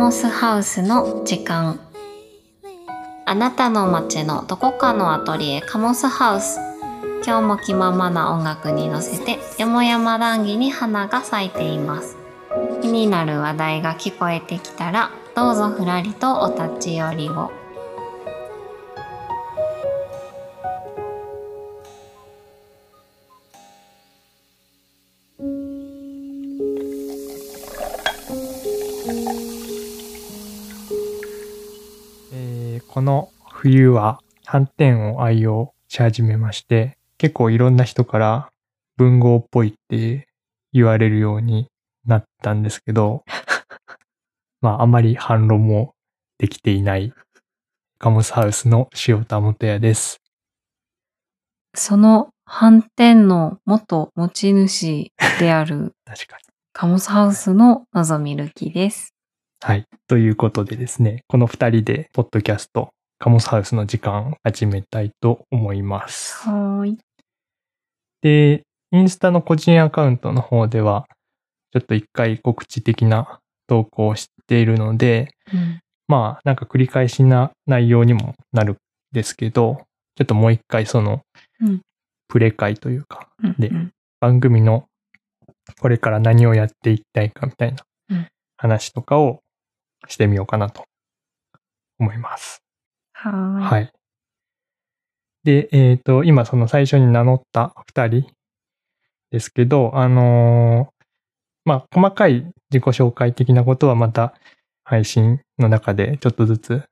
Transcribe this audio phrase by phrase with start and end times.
[0.00, 1.78] モスハウスの時間。
[3.26, 6.58] あなたの街のどこかのアトリエカモスハウス。
[7.22, 12.16] 今日も気ままな音楽に乗せてよもやま談義に花が咲いています。
[12.80, 17.59] 気になる話題が聞こえてきたらどうぞふらりとお立ち寄りを。
[32.92, 38.50] この冬は斑点を愛用し始めまして、結構いろんな人から
[38.96, 40.26] 文豪っぽいって
[40.72, 41.68] 言われるように
[42.04, 43.22] なったんですけど、
[44.60, 45.94] まああまり反論も
[46.38, 47.14] できていない
[48.00, 50.20] カモスハウスの塩田元也です。
[51.76, 55.94] その斑点の元持ち主である。
[56.74, 59.14] カモスハウスののぞみるきです。
[59.62, 59.86] はい。
[60.08, 66.48] ということでですね、この二人でポッドキャストカモスハウスの時間始めたいと思います。
[66.48, 66.98] はーい。
[68.22, 71.06] で、インスタの個人アカウントの方では、
[71.72, 78.76] ちょっと一回告知的な投稿をしているので、うんまあ、なんか繰り返しな内容にもなるん
[79.12, 79.82] ですけど、
[80.16, 81.20] ちょっともう一回その
[81.60, 81.80] うん、
[82.28, 84.86] プレ会というか、でうんうん番組の
[85.80, 89.40] これから何をやっていきたいかみたいなうん話とかを
[90.08, 90.84] してみようかなと
[91.98, 92.62] 思います。
[93.12, 93.62] はーい。
[93.62, 93.92] はい。
[95.44, 98.26] で、えっ、と、今その最初に名乗った二人
[99.30, 101.00] ですけど、あのー
[101.64, 104.34] まあ、細かい自己紹介的なことはまた
[104.84, 106.82] 配信の中でちょっとずつ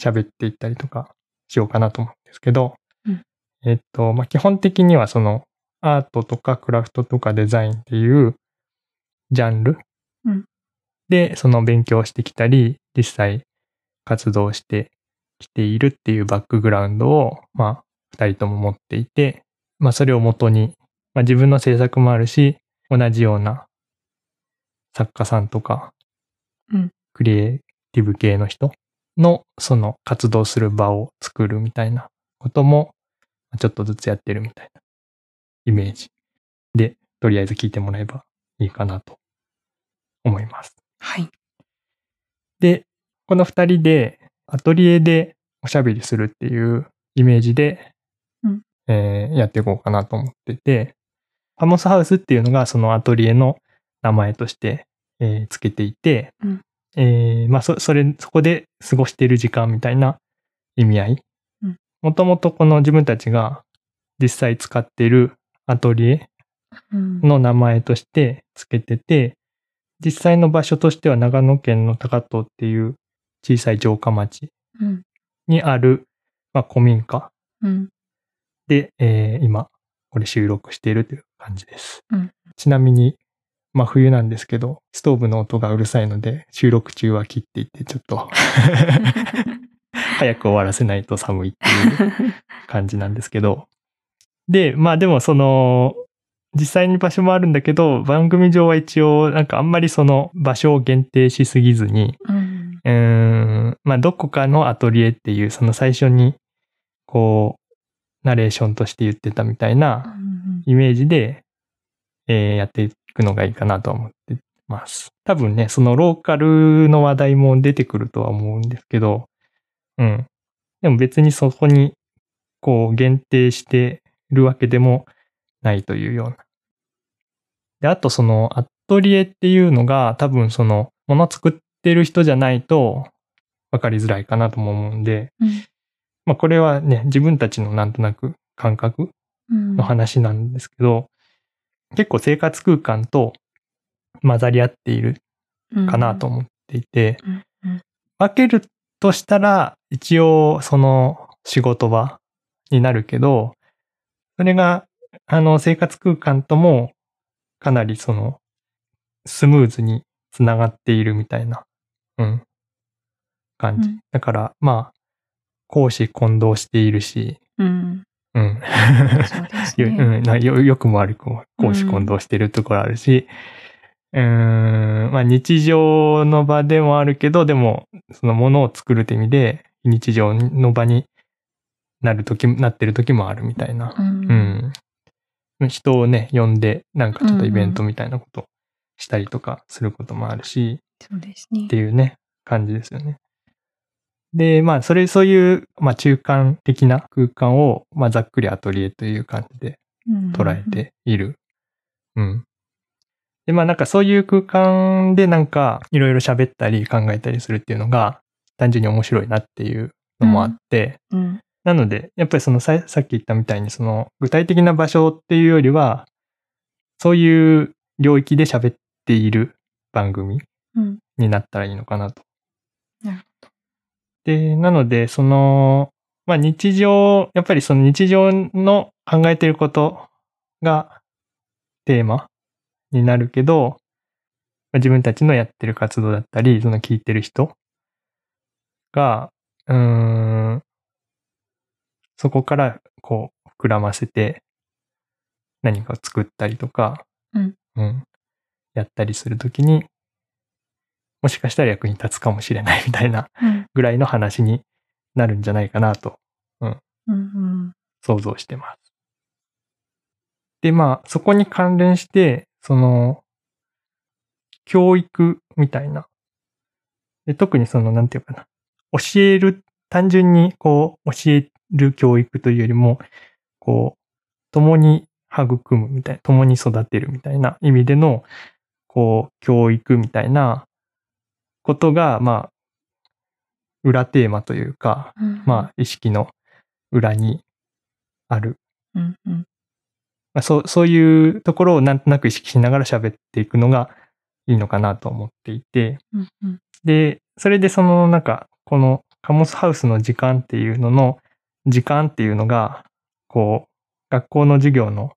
[0.00, 1.14] 喋っていったりとか
[1.48, 2.74] しようかなと思うんですけど、
[3.06, 3.22] うん
[3.66, 5.44] えっ、と、まあ、基本的にはその
[5.80, 8.34] アートとかクラフトとかデザインっていう
[9.30, 9.78] ジャンル
[10.24, 10.44] うん
[11.14, 13.44] でその勉強してきたり、実際
[14.04, 14.90] 活動して
[15.38, 19.44] きているっていうバックグラウンドを、まあ、二人とも持っていて、
[19.78, 20.74] まあ、それをもとに、
[21.14, 22.56] まあ、自分の制作もあるし、
[22.90, 23.66] 同じような
[24.96, 25.92] 作家さんとか、
[26.72, 27.60] うんクリエイ
[27.92, 28.72] ティブ系の人
[29.16, 32.08] の、その活動する場を作るみたいな
[32.40, 32.90] ことも、
[33.60, 34.80] ちょっとずつやってるみたいな
[35.66, 36.08] イメージ
[36.74, 38.24] で、とりあえず聞いてもらえば
[38.58, 39.16] いいかなと
[40.24, 40.83] 思います。
[41.04, 41.28] はい。
[42.60, 42.86] で、
[43.26, 47.92] この二人でアトリエでおしゃべりするっていうイメージで、
[48.42, 50.94] うんえーやっていこうかなと思ってて、
[51.56, 53.58] ハモスハウスっていうのがそのアトリエの
[54.00, 54.86] 名前として、
[55.20, 56.60] えーつけていて、うん
[56.96, 60.16] えーまあそ、それ、そこで過ごしている時間みたいな
[60.76, 61.22] 意味合い
[61.62, 61.76] うん。
[62.00, 63.62] もともとこの自分たちが
[64.18, 65.34] 実際使っている
[65.66, 66.28] アトリエ
[66.92, 69.36] うんの名前として付けてて、
[70.00, 72.94] 実際の場所としては長野県の高遠っていう
[73.44, 74.50] 小さい城下町
[74.80, 75.02] うん
[75.46, 76.04] にある、
[76.54, 77.30] まあ、古民家
[77.62, 77.88] うん
[78.66, 79.68] で、えー今
[80.10, 82.04] これ収録しているという感じです。
[82.12, 83.16] うんちなみに、
[83.72, 88.30] まあ冬なんですけど、ストーブの音がうるさいので収録中は切っていてちょっと
[90.18, 92.34] 早く終わらせないと寒いっていう
[92.68, 93.68] 感じなんですけど。
[94.48, 95.94] で、まあでもその、
[96.54, 106.34] 実際に場所もあるんだけど、番組上は一応なんかあんまりその場所を限定しすぎずに、うんん、まあどこかのアトリエっていうその最初に
[107.14, 110.16] こう、ナレーションとして言ってたみたいな
[110.66, 111.44] イメージで、
[112.26, 115.10] えーやっていくのがいいかなと思ってます。
[115.24, 119.26] 多分ね、そのローカルの話題も出てくるとは思うんですけど、
[119.98, 120.26] うん。
[120.82, 121.92] でも別にそこに、
[122.60, 125.06] こう、限定してるわけでも
[125.62, 126.36] ないというような。
[127.84, 131.52] で、あとその、アトリエっていうのが、多分その、もの作っ
[131.82, 133.06] てる人じゃないと、
[133.70, 135.48] わかりづらいかなとも思うんで、うん。
[136.24, 139.10] まあこれはね、自分たちのなんとなく感覚
[139.50, 139.76] うん。
[139.76, 141.08] の話なんですけど、
[141.94, 143.34] 結構生活空間と
[144.22, 145.20] 混ざり合っている
[145.90, 147.70] かなと思っていて、うん。
[147.70, 147.82] うん。
[148.16, 148.66] 分ける
[148.98, 152.18] としたら一応その仕事場
[152.70, 153.52] になるけど、
[154.38, 154.86] それが
[155.26, 156.93] あの生活空間とも
[157.64, 158.40] かなりその
[159.24, 160.02] スムーズに
[160.32, 161.64] つながっているみたいな、
[162.18, 162.42] うん、
[163.56, 163.88] 感じ。
[163.88, 164.92] うんだからまあ、
[165.66, 168.02] 講師混同しているし、うん
[168.34, 168.60] うん。
[169.26, 169.96] そうですよ,、ね。
[170.04, 173.26] うん、なよよくも悪くも公私混同してるところあるし、
[174.12, 181.06] うーん、まあ日常の場でもあるけど、でも、そのものを作るって意味で、日常の場に
[182.02, 183.94] なるとき、なってる時もあるみたいな。
[183.98, 184.72] うんうん。
[185.68, 188.44] 人をね、呼んで、なんかちょっとイベントみたいなこと
[188.96, 191.76] したりとかすることもあるし、そうですねって。
[191.76, 193.18] いうね、感じですよね。
[194.32, 199.78] で、まあ、それ、そういう、まあ、中間的な空間を、まあ、ざっくりアトリエという感じで
[200.32, 201.36] 捉えている。
[202.16, 202.44] うん。
[203.46, 208.20] で、まあ、なんかそういう空間でなんか、いろいろ喋ったり考えたりするっていうのが、
[208.56, 211.40] 単純に面白いなっていうのもあって、うん。
[211.64, 216.06] なので、やっぱりそのささっき言ったみたいに、その具体的な場所っていうよりは、
[216.98, 218.74] そういう領域で喋っ
[219.06, 219.56] ている
[219.92, 220.40] 番組
[220.76, 220.98] うん。
[221.18, 222.22] になったらいいのかなと。
[223.02, 223.24] なるほ
[224.24, 225.90] で、なので、その、
[226.26, 230.08] まあ日常、やっぱりその日常の考えていること
[230.62, 231.00] が
[231.86, 232.26] テーマ
[232.92, 233.78] になるけど、
[234.72, 237.52] まあ自分たちのやってる活動だったり、その聞いてる人
[238.92, 239.30] が、
[239.66, 239.76] うー
[240.56, 240.62] ん、
[242.16, 244.42] そこからこう膨らませて
[245.62, 247.54] 何かを作ったりとか、うん
[248.74, 249.84] やったりするときに、
[251.22, 253.66] もしかしたら役に立つかもしれないみたいなうん。
[253.72, 254.62] ぐらいの話に
[255.14, 256.18] なるんじゃないかなと
[256.60, 256.76] うん。
[257.06, 257.72] うん。
[258.02, 258.92] 想像してます。
[260.60, 263.22] で、まあ、そこに関連して、その、
[264.64, 266.06] 教育みたいな。
[267.26, 268.46] で特にその、なんていうかな。
[268.92, 272.98] 教える、単純にこう、教える教育というよりも、
[273.58, 273.98] こう、
[274.52, 278.24] 共に育むみたいな、共に育てるみたいな意味での、
[278.86, 280.66] こう、教育みたいな
[281.62, 282.50] ことが、まあ、
[283.82, 285.42] 裏テーマというか、うん。
[285.44, 286.28] まあ、意識の
[286.90, 287.40] 裏に
[288.28, 288.56] ある。
[288.94, 289.14] うん。
[289.26, 289.44] うん。
[290.32, 293.90] まあ、そう、そういうところをなんとなく意識しながら喋っていくのが
[294.46, 296.28] いいのかなと思っていて、うん。
[296.42, 296.58] うん。
[296.84, 301.18] で、それでそのなんか、このカモスハウスの時間っていうのの、
[301.66, 302.84] 時間っていうのが、
[303.28, 303.68] こう、
[304.10, 305.12] 学校の授業の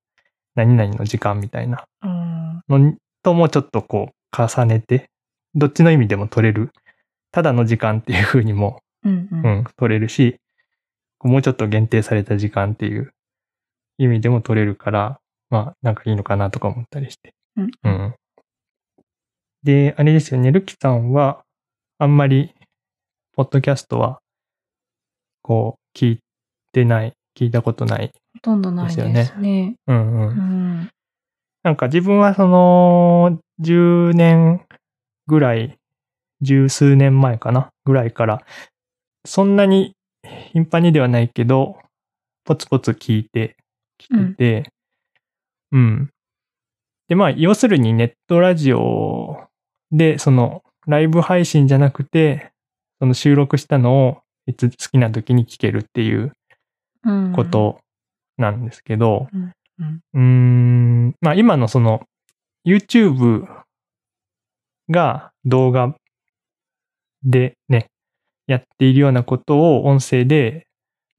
[0.56, 2.62] 何々の時間みたいなうん。
[2.70, 5.10] のともちょっとこう重ねて、
[5.56, 6.72] どっちの意味でも取れる。
[7.32, 9.14] ただの時間っていう風にもうん。
[9.14, 9.28] う。
[9.32, 10.40] うんん、取れるし、
[11.24, 13.12] もうちょっと限定された時間っていう
[13.98, 15.20] 意味でも取れるから、
[15.50, 17.34] まあ、なんかいいのかなとか思ったりして。
[17.56, 17.72] うん。
[17.84, 18.16] うん。
[19.64, 21.44] で、あれですよね、ルキさんは、
[21.98, 22.54] あんまり、
[23.36, 24.20] ポッドキャストは、
[25.42, 26.20] こう、聞い
[26.78, 28.12] てない、聞いたことない。
[28.36, 29.76] ほとんどないですね。
[29.88, 30.28] うんう。
[30.28, 30.90] うんん。
[31.64, 34.62] なんか自分はその、10年
[35.26, 35.80] ぐらい、
[36.42, 38.44] 十数年前かなぐらいから、
[39.26, 39.96] そんなに
[40.54, 41.80] 頻繁にではないけど、
[42.46, 43.58] ポツポツ聞いて
[43.98, 44.72] きてて、
[45.72, 46.10] うん。
[47.08, 49.48] で、まあ、要するにネットラジオ
[49.92, 52.52] で、その、ライブ配信じゃなくて、
[53.00, 56.32] その収録したのをいつ好きな時に聞けるっていううん。
[57.36, 57.80] こと
[58.38, 59.28] なんですけど、
[60.14, 62.02] うん、まあ今のその
[62.66, 63.48] YouTube
[64.90, 65.96] が動画
[67.24, 67.88] でね、
[68.48, 70.68] やっているようなことを音声で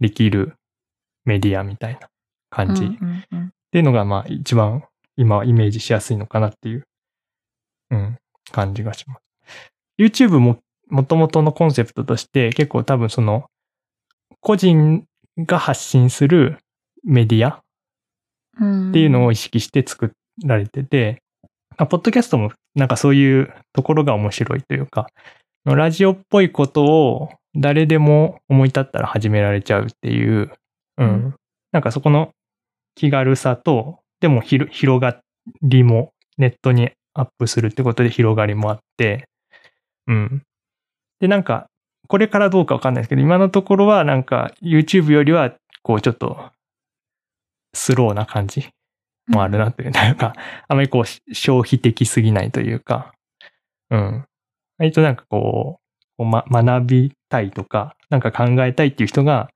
[0.01, 0.55] できる
[1.25, 2.09] メディアみたいな
[2.51, 2.89] 感じっ
[3.71, 4.85] ていうのがまあ一番
[5.17, 6.85] 今はイメージしやすいのかなっていう、
[7.91, 8.17] うん、
[8.53, 9.21] 感じがします。
[9.99, 10.59] YouTube も
[10.89, 13.47] 元々のコンセプトとして結構多分その
[14.41, 15.05] 個人
[15.39, 16.59] が発信する
[17.05, 17.63] メディア
[18.61, 18.91] うん。
[18.91, 20.13] っていうのを意識して作
[20.45, 21.23] られてて、
[21.77, 25.07] まあポッドキャストもなんかそういうところが面白いというか、
[25.65, 30.51] ラジオっぽいことを誰でも思い立ったら始められちゃうっていう、
[30.97, 31.09] うん。
[31.09, 31.35] うん
[31.71, 32.31] なんかそこの
[32.95, 35.21] 気軽さと、でも広が
[35.63, 39.29] りもネットにアップするってことで広がりもあって、
[40.07, 40.43] うん。
[41.21, 41.67] で、なんか、
[42.09, 46.51] これからどうかわかんないですけど、今のところはなんか YouTube よりは、こうちょっと、
[47.75, 48.69] スローな感じ
[49.29, 50.35] もあるなという、なんか、
[50.69, 53.13] あまりこう消費的すぎないというか、
[53.91, 54.25] うん。
[54.79, 55.81] 割となんかこ
[56.19, 59.51] う、ま、学びたいとか、なんか考えたいっていう人が、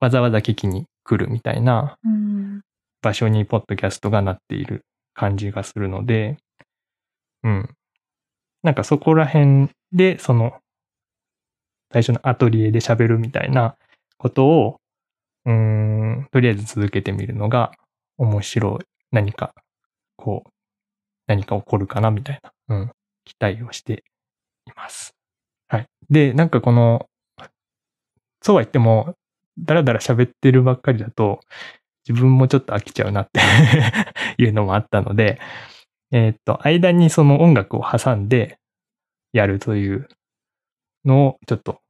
[0.00, 2.62] わざわざ聞きに来るみたいなうん。
[3.02, 4.82] 場所にポッドキャストがなっている
[5.14, 6.38] 感じがするので、
[7.44, 7.70] うん。
[8.62, 10.54] なんかそこら辺で、その、
[11.92, 13.76] 最初のアトリエで喋るみたいな
[14.18, 14.80] ことを、
[15.44, 17.72] うん、とりあえず続けてみるのが
[18.18, 18.84] 面白い。
[19.12, 19.54] 何か、
[20.16, 20.50] こう、
[21.26, 22.90] 何か起こるかなみたいな、うん、
[23.24, 24.04] 期待をして
[24.66, 25.14] います。
[25.68, 25.86] はい。
[26.10, 27.06] で、なんかこの、
[28.42, 29.14] そうは言っても、
[29.58, 31.40] だらだら喋ってるばっかりだと、
[32.08, 33.40] 自分もちょっと飽きちゃうなって
[34.42, 35.40] いうのもあったので、
[36.12, 38.58] えーっと、間にその音楽を挟んで
[39.32, 40.08] やるという
[41.06, 41.80] のをちょっと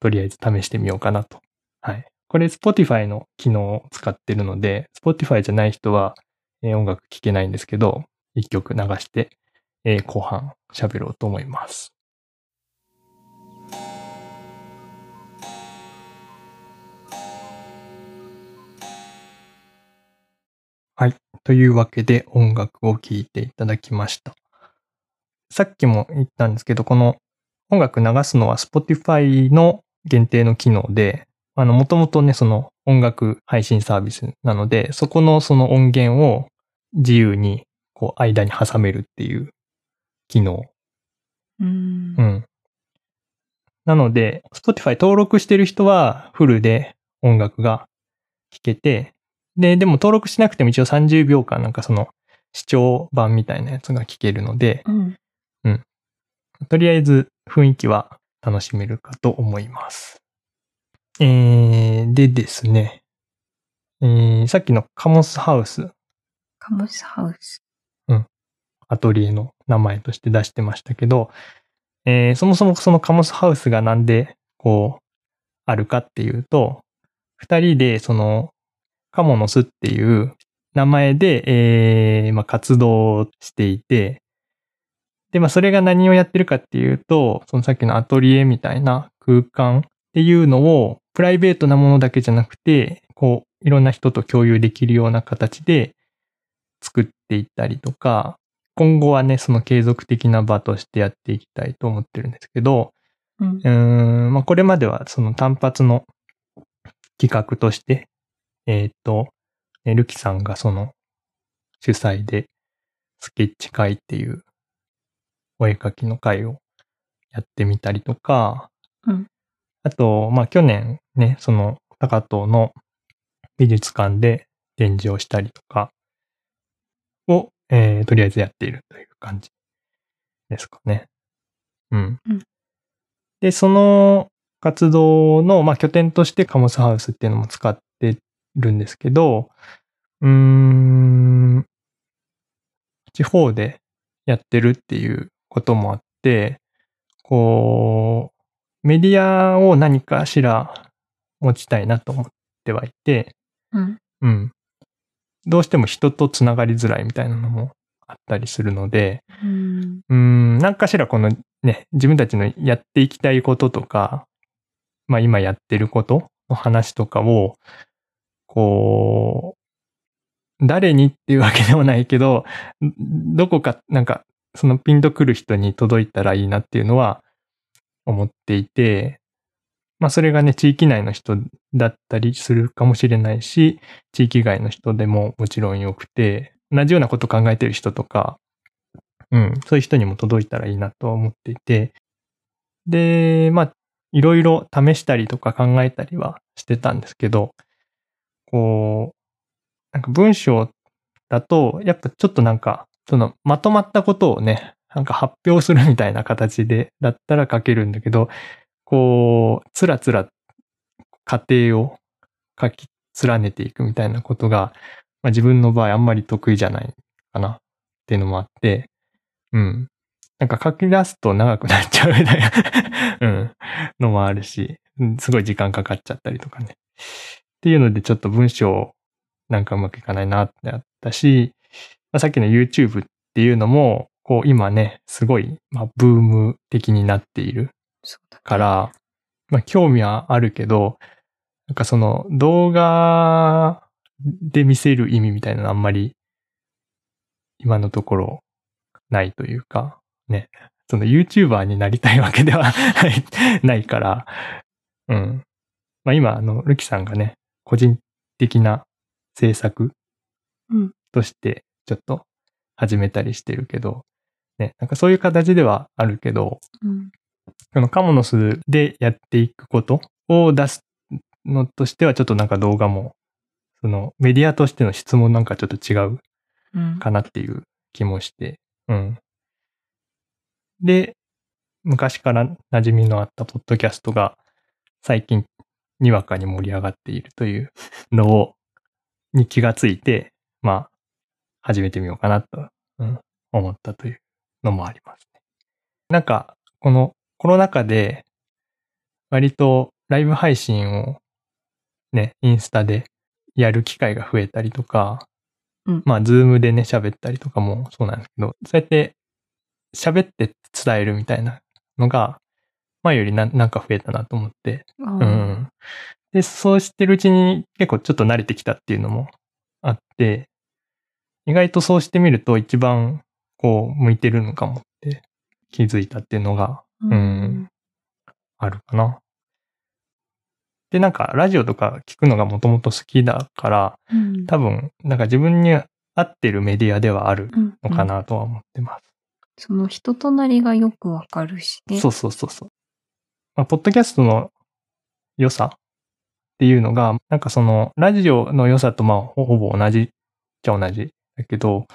[0.00, 1.40] とりあえず試してみようかなと。
[1.80, 2.04] はい。
[2.28, 6.14] これ Spotify の機能を使ってるので、Spotify じゃない人は、
[6.62, 9.30] え、音楽聴けないんですけど、一曲流して、
[9.84, 11.92] え、後半喋ろうと思います。
[20.94, 21.14] はい。
[21.44, 24.34] というわけで音楽を聴いていただきました。
[25.50, 27.16] さっきも言ったんですけど、この
[27.70, 36.48] 音楽流すのは Spotify の限定の機能で、あの、もともとね、その音楽配信サービスなので、そこのその音源を
[36.92, 39.50] 自由にこう間に挟めるっていう
[40.28, 40.64] 機能。
[41.60, 42.22] うんう。
[42.22, 42.44] ん。
[43.84, 47.86] なので、Spotify 登録してる人はフルで音楽が
[48.50, 49.12] 聴けて、
[49.56, 52.08] で、でも登録しなくても一応30秒間なんかその
[52.52, 55.16] 視聴版みたいなやつが聴けるので、うん。
[56.68, 60.22] とりあえず雰囲気は楽しめるかと思います。
[61.20, 63.02] えー、でですね、
[64.00, 65.88] えー、さっきのカモスハウス、
[66.58, 67.62] カモスハウス。
[68.88, 71.30] アトリエの名前として出してましたけど、
[72.06, 75.02] えーそもそもそのカモスハウスがなんで、こう、
[75.66, 76.80] あるかっていうと、
[77.36, 78.50] 二人でその、
[79.10, 80.34] カモノスっていう
[80.74, 84.22] 名前で、えーまあ、活動をしていて、
[85.32, 89.82] で、まあ、それが何をやってるかっていうと、そのさっきのアトリエみたいな空間っ
[90.14, 95.94] ていうのを、プライベートなものだけじゃなくて、こう、いろんな人と共有できるような形で
[96.82, 98.36] 作っていったりとか、
[98.74, 102.92] 今後はね、その継続的な場としてやっていきたいと思ってるんですけど、
[103.40, 103.60] うんう。
[103.62, 103.70] ー
[104.28, 106.04] ん、まあ、これまではその単発の
[107.20, 108.06] 企画として、
[108.66, 109.28] えっ、と、
[109.84, 110.92] えルキさんがその
[111.80, 112.46] 主催で
[113.20, 114.42] スケッチ会っていう
[115.58, 116.58] お絵描きの会を
[117.32, 118.70] やってみたりとか、
[119.06, 119.26] うん。
[119.82, 122.72] あと、まあ、去年ね、その高藤の
[123.56, 124.46] 美術館で
[124.76, 125.90] 展示をしたりとか。
[127.28, 129.50] を、えーとりあえずやっているという感じ
[130.48, 131.06] ですかね。
[131.90, 132.18] うん。
[132.28, 132.42] うん。
[133.40, 134.28] で、その
[134.60, 138.16] 活動の、まあ、拠点としてカモスハウスっていうのも使って
[138.56, 139.50] るんですけど、
[140.20, 141.66] うーん、
[143.12, 143.80] 地方で
[144.26, 146.58] やってるっていうこともあって、
[147.22, 148.32] こ
[148.84, 150.72] う、メディアを何かしら
[151.40, 152.26] 持ちたいなと思っ
[152.64, 153.34] てはいて、
[153.72, 153.98] うん。
[154.22, 154.52] うん。
[155.46, 157.72] どうしても人とつながりづらいみたいなのも
[158.06, 160.00] あったりするので、うん。
[160.08, 161.30] うーん、何かしらこの
[161.62, 164.26] ね、自分たちのやっていきたいこととか、
[165.08, 167.56] まあ今やってることの話とかを、
[168.46, 169.56] こ
[170.60, 172.44] う、誰にっていうわけでもないけど、
[172.84, 174.24] んどこかなんか
[174.58, 177.22] そのピンとくる人に届いたらいいなっていうのは
[178.06, 179.20] 思っていて、
[180.00, 181.36] まあそれがね、地域内の人
[181.74, 183.78] だったりするかもしれないし、
[184.12, 188.38] 地域外の人でももちろんよくて、同じようなこと考えてる人とか、
[189.30, 191.92] うん、そういう人にも届いたらいいなとは思っていて、
[192.86, 193.72] で、まあ、
[194.10, 197.52] いろいろ試したりとか考えたりはしてたんですけど、
[198.50, 199.16] こう、
[199.92, 200.68] なんか文章
[201.28, 208.28] だと、やっぱちょっとなんか、そのまとまったことをね、なんか発表するみたいな形で、だったら書けるんだけど、
[208.84, 210.28] こう、つらつら
[211.24, 211.96] 過程を
[212.60, 212.86] 書き
[213.22, 214.72] 連ねていくみたいなことが、
[215.22, 216.94] まあ、自分の場合あんまり得意じゃない
[217.32, 217.56] かなっ
[218.06, 218.90] ていうのもあって、
[219.52, 219.88] うん。
[220.38, 222.50] なんか書き出すと長くなっちゃうみたいな、
[223.20, 223.50] うん、
[223.98, 224.76] のもあるし、
[225.18, 226.66] すごい時間かかっちゃったりとかね。
[226.66, 226.74] っ
[227.60, 228.92] ていうのでちょっと文章
[229.48, 231.52] なんかうまくいかないなってあったし、
[232.12, 237.70] まあ、さっきの YouTube っていうのも、こう今ね、すごい、まあ、ブーム的になっている
[238.42, 238.92] から、
[239.50, 240.98] まあ興味はあるけど、
[241.66, 243.82] なんかその動画
[244.20, 246.14] で見せる意味みたいなのあんまり
[247.58, 248.40] 今のところ
[249.10, 249.98] ないというか、
[250.28, 250.48] ね、
[250.90, 252.72] その YouTuber になりたいわけでは
[253.62, 254.26] ないから、
[255.08, 255.42] うん。
[256.04, 257.34] まあ今、あの、ルキさんがね、
[257.64, 257.98] 個人
[258.38, 258.84] 的な
[259.34, 259.92] 制作
[260.70, 260.92] うん。
[261.12, 262.26] としてちょっと
[262.76, 264.04] 始めたりしてるけど、
[264.58, 267.10] ね、なんかそういう形ではあるけど、うん。
[267.72, 270.84] このカモノスでやっていくことを出す
[271.46, 273.16] のとしてはちょっとなんか動画も、
[273.80, 276.18] そのメディアとしての質問なんかちょっと違う
[276.74, 276.98] うん。
[276.98, 277.62] かなっていう
[277.94, 279.18] 気もして、うん。
[280.82, 281.16] で、
[281.84, 284.36] 昔から馴染みのあったポッドキャストが
[285.02, 285.46] 最近
[286.00, 287.72] にわかに盛り上がっているという
[288.12, 288.54] のを、
[289.32, 290.90] に気がついて、まあ、
[291.68, 292.48] 始めてみようかなと、
[292.98, 293.18] うん、
[293.52, 294.20] 思ったという
[294.64, 295.40] のもありますね。
[296.08, 298.24] なんか、このコロナ禍で、
[299.28, 301.18] 割とライブ配信を
[302.14, 303.04] ね、インスタで
[303.54, 305.18] やる機会が増えたりとか、
[305.84, 309.14] うんまあ、ズームでね、喋ったりとかもそうなんですけど、そうやって
[309.94, 311.60] 喋って伝えるみたいな
[311.98, 312.38] のが、
[313.02, 315.04] 前よりななんか増えたなと思って、う。
[315.04, 315.68] うんん。
[316.32, 319.28] で、そうしてるうちに結構ちょっと慣れてきたっていうのも
[319.82, 320.47] あって、
[321.48, 323.22] 意外とそうしてみると一番
[323.56, 325.22] こう向いてるのかもって
[325.72, 327.70] 気づいたっていうのが、うん、
[328.58, 329.18] あるかな。
[330.90, 335.86] で、なんかラジオとか聞くのがもともと好きだから、うん多分なんか自分に合
[336.20, 339.66] ってるメディアではあるうんのかなとは思ってます。
[339.66, 341.98] その人となりがよくわかるしね。
[341.98, 342.68] そうそうそうそう。
[343.56, 344.50] まあ、ポッドキャストの
[345.38, 345.78] 良さっ
[346.58, 350.08] ていうのが、なんかその、ラジオの良さとまあ、ほほぼ同じっ
[350.62, 351.86] ちゃ同じだけど、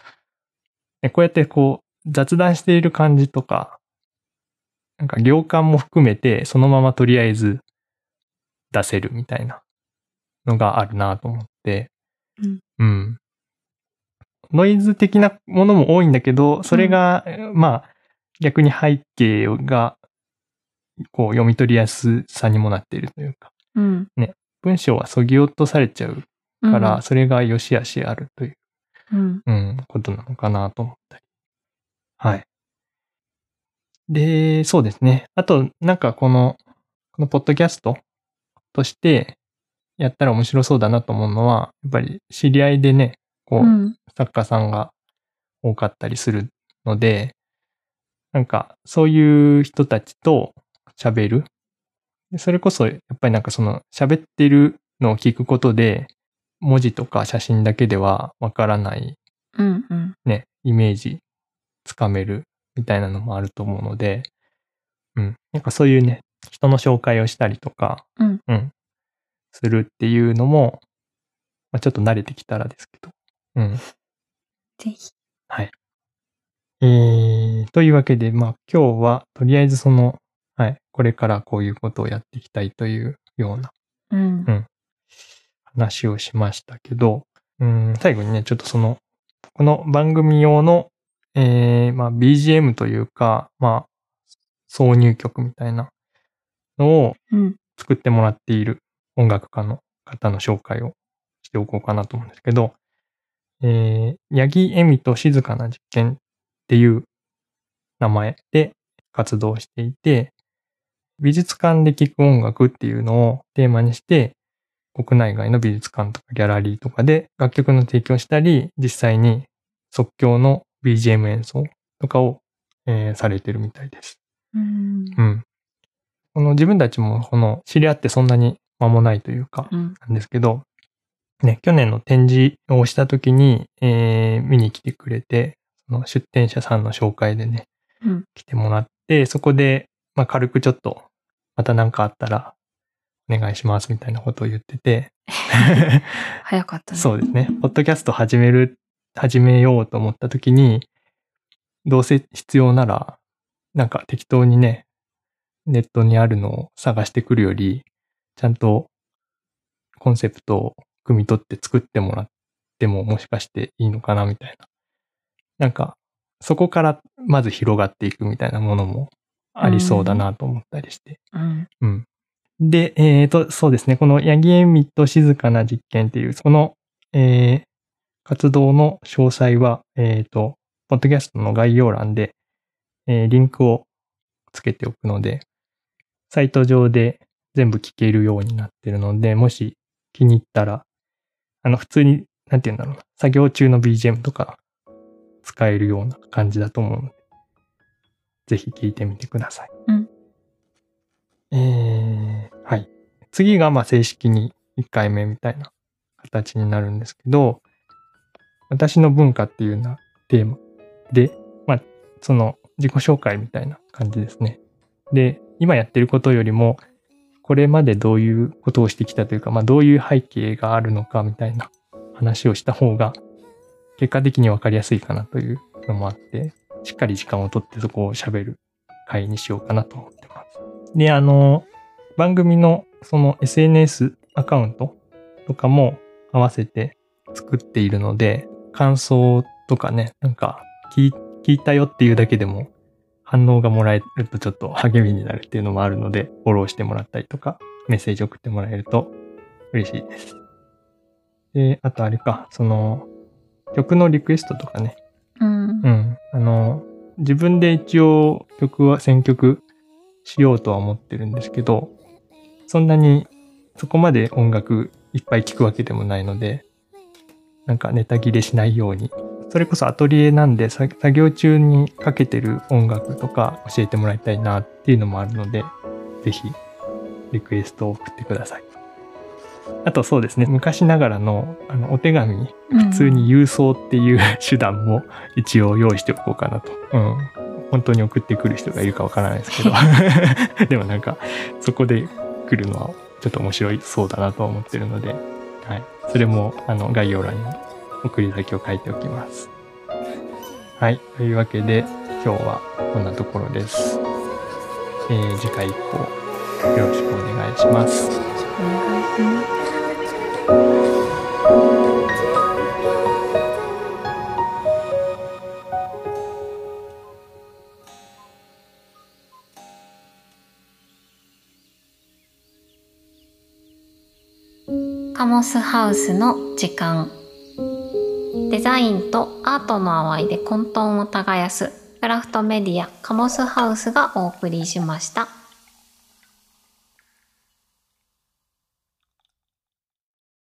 [1.01, 3.77] ねこうやってこう、雑談している感じとか、
[4.97, 7.59] なんか行間も含めて、そのままとりあえず
[8.71, 9.61] 出せるみたいな
[10.45, 11.91] のがあるなと思って、
[12.41, 12.59] うん。
[12.79, 13.17] うん。
[14.51, 17.89] ノイズ的なものも多いんだけど、それが、まあ、
[18.39, 19.97] 逆に背景が、
[21.11, 24.07] こう、読み取りやすさにもなっているというか、うん。
[24.61, 26.23] 文章はそぎ落とされちゃう
[26.61, 28.53] から、それが良し悪しあるという、
[29.13, 29.41] うん。
[29.45, 31.23] うん、ことなのかなと思ったり。
[32.17, 32.43] はい。
[34.09, 35.25] で、そうですね。
[35.35, 36.57] あと、なんかこの、
[37.13, 37.97] このポッドキャスト
[38.73, 39.37] として
[39.97, 43.13] やったら面白そうだなと思うのは、やっぱり知り合いでね、
[43.45, 43.95] こう、うん。
[44.17, 44.91] 作家さんが
[45.63, 46.49] 多かったりする
[46.85, 47.35] ので、
[48.31, 50.53] なんかそういう人たちと
[50.99, 51.43] 喋る。
[52.31, 56.07] でそれこそやっぱりなんかその喋ってるのを聞くことで、
[56.63, 59.15] 文字とか写真だけではわからない
[59.57, 59.85] うん。
[59.89, 60.15] うん。
[60.25, 61.19] ね、イメージ
[61.83, 62.43] つかめる
[62.75, 64.23] みたいなのもあると思うので、
[65.15, 65.35] うん。
[65.51, 68.05] なんかそういうね、人の紹介をしたりとか、
[68.47, 68.71] うん。
[69.51, 70.79] するっていうのも、
[71.71, 73.11] まあ、ちょっと慣れてきたらですけど、
[73.55, 73.77] うん。
[73.77, 75.11] ぜひ。
[76.83, 80.17] えー、というわけで、まあ今日はとりあえずその、
[80.57, 83.71] はい、これからこういうことをやっていきたいというような
[84.11, 84.43] うん。
[84.45, 84.65] うん
[85.75, 87.23] 話をしましたけど、
[87.59, 88.97] うん、最後にね、ちょっとその、
[89.53, 90.89] この番組用の、
[91.35, 93.85] えー、まあ BGM というか、まあ、
[94.71, 95.89] 挿入曲みたいな
[96.77, 97.55] のをうん。
[97.77, 98.79] 作ってもらっている
[99.15, 100.93] 音楽家の方の紹介を
[101.41, 102.73] しておこうかなと思うんですけど、
[103.61, 106.15] えー、八木恵美と静かな実験っ
[106.67, 107.03] ていう
[107.99, 108.71] 名前で
[109.11, 110.31] 活動していて、
[111.19, 114.33] 美術館で聴く音楽っていうのをテーマにして、
[114.93, 119.43] 国内外の美術館とかギャラリーとかで楽曲の提供したり、実際に
[119.91, 121.63] 即興の BGM 演奏
[121.99, 122.39] とかを、
[122.85, 124.19] えーされてるみたいです。
[124.53, 125.05] うん。
[125.17, 125.43] うん。
[126.33, 129.93] この自分たちもこの知り合ってそんなに間もないというか、うん。
[130.01, 130.63] なんですけど、
[131.41, 137.65] ね、去年の展示をした時に、えー見に来てくれて、その出展者さんの紹介でね、
[138.05, 138.23] うん。
[138.35, 141.03] 来てもらって、そこで、まあ、軽くちょっと、
[141.55, 142.53] また何かあったら、
[143.29, 145.11] お願いしますみたいなことを言ってて、
[146.43, 146.99] 早かったね。
[146.99, 147.47] そうですね。
[147.61, 148.77] ポッドキャスト始める、
[149.15, 150.87] 始めようと思った時に、
[151.85, 153.17] どうせ必要なら、
[153.73, 154.85] なんか適当にね、
[155.65, 157.83] ネットにあるのを探してくるより、
[158.35, 158.87] ちゃんと
[159.99, 160.75] コンセプトを
[161.07, 162.27] 汲み取って作ってもらっ
[162.79, 164.67] てももしかしていいのかなみたいな。
[165.59, 165.95] なんか、
[166.41, 169.09] そこからまず広がっていくみたいなものも
[169.53, 171.19] ありそうだなと思ったりして。
[171.31, 171.67] うん。
[171.81, 172.05] うん。
[172.69, 173.97] で、えっ、と、そうですね。
[173.97, 176.73] この八木恵美と静かな実験っていう、その、
[177.13, 177.63] えー
[178.25, 180.55] 活動の詳細は、えっ、と、
[180.87, 182.31] ポッドキャストの概要欄で、
[183.05, 183.83] えーリンクを
[184.53, 185.41] つけておくので、
[186.29, 187.19] サイト上で
[187.53, 189.75] 全部聞けるようになってるので、もし
[190.13, 190.85] 気に入ったら、
[191.63, 194.57] あの、普通に、なんて言うんだろうな、作業中の BGM とか
[195.43, 197.15] 使えるような感じだと思うので、
[198.47, 199.69] ぜひ聞いてみてください。
[199.87, 200.09] うん
[201.53, 202.32] えー、はい。
[203.33, 205.71] 次が、まあ、正式に1回目みたいな
[206.21, 207.61] 形になるんですけど、
[208.69, 209.97] 私の文化っていうような
[210.29, 210.57] テーマ
[211.11, 211.31] で、
[211.67, 211.81] まあ、
[212.21, 214.59] その自己紹介みたいな感じですね。
[215.11, 216.77] で、今やってることよりも、
[217.41, 221.71] これまでどういうことをしてきたというか、まあ、どういう背景があるのかみたいな
[222.13, 223.13] 話をした方が、
[223.97, 228.59] 結果的にわかりやすいかなというのもあって、しっかり時間をとってそこを喋る
[229.07, 230.97] 回にしようかなと思ってます。
[230.97, 231.63] で、あの、
[232.15, 234.95] 番組のその SNS アカウント
[235.47, 235.97] とかも
[236.31, 236.97] 合わせて
[237.33, 240.61] 作っているので、感想とかね、なんか
[240.95, 241.11] 聞
[241.45, 242.69] いたよっていうだけでも
[243.23, 249.11] 反応がもらえるとちょっと励みになるっていうのもあるので、フォローしてもらったりとか、メッセージ送ってもらえると
[249.73, 250.35] 嬉しいです。
[251.53, 253.07] で、あとあれか、その、
[253.75, 254.95] 曲のリクエストとかね、
[255.39, 255.89] うんう。
[255.89, 256.17] ん。
[256.31, 256.83] あの、
[257.17, 259.63] 自分で一応曲は選曲
[260.23, 261.89] しようとは思ってるんですけど、
[262.73, 263.27] そんなに
[263.75, 266.65] そこまで音楽いっぱい聴くわけでもないので、
[267.67, 269.11] なんかネタ切れしないように、
[269.51, 275.63] それこそアトリエなんでさ作業中にかけてる音楽とか教えてもらいたいなっていうのもあるので、
[276.23, 276.41] ぜひ
[277.31, 278.63] リクエストを送ってください。
[279.85, 285.03] あとそうですね、昔ながらのあのお手紙、普通に郵送っていう 手段も
[285.35, 286.71] 一応用意しておこうかなと。
[286.91, 287.17] うん。
[287.69, 289.75] 本当に送ってくる人がいるかわからないですけど。
[290.69, 291.17] でもなんか、
[291.59, 292.07] そこで
[292.55, 292.89] 来るのは
[293.21, 295.13] ちょっと面白いそうだなと思ってるので、
[295.65, 295.83] はい。
[296.11, 297.41] それもあの概要欄に
[298.03, 299.49] 送り先を書いておきます。
[300.79, 300.99] はい。
[301.17, 301.85] というわけで、
[302.23, 302.61] 今日は
[302.93, 303.99] こんなところです。
[305.09, 305.77] えー次回以降、
[306.77, 308.09] よろしくお願いします。
[308.09, 309.52] お願いします。
[325.43, 327.11] モスハウスの時間
[328.49, 335.42] デザインとアートの淡いで混沌を耕すクラフトメディアカモスハウスがお送りしました。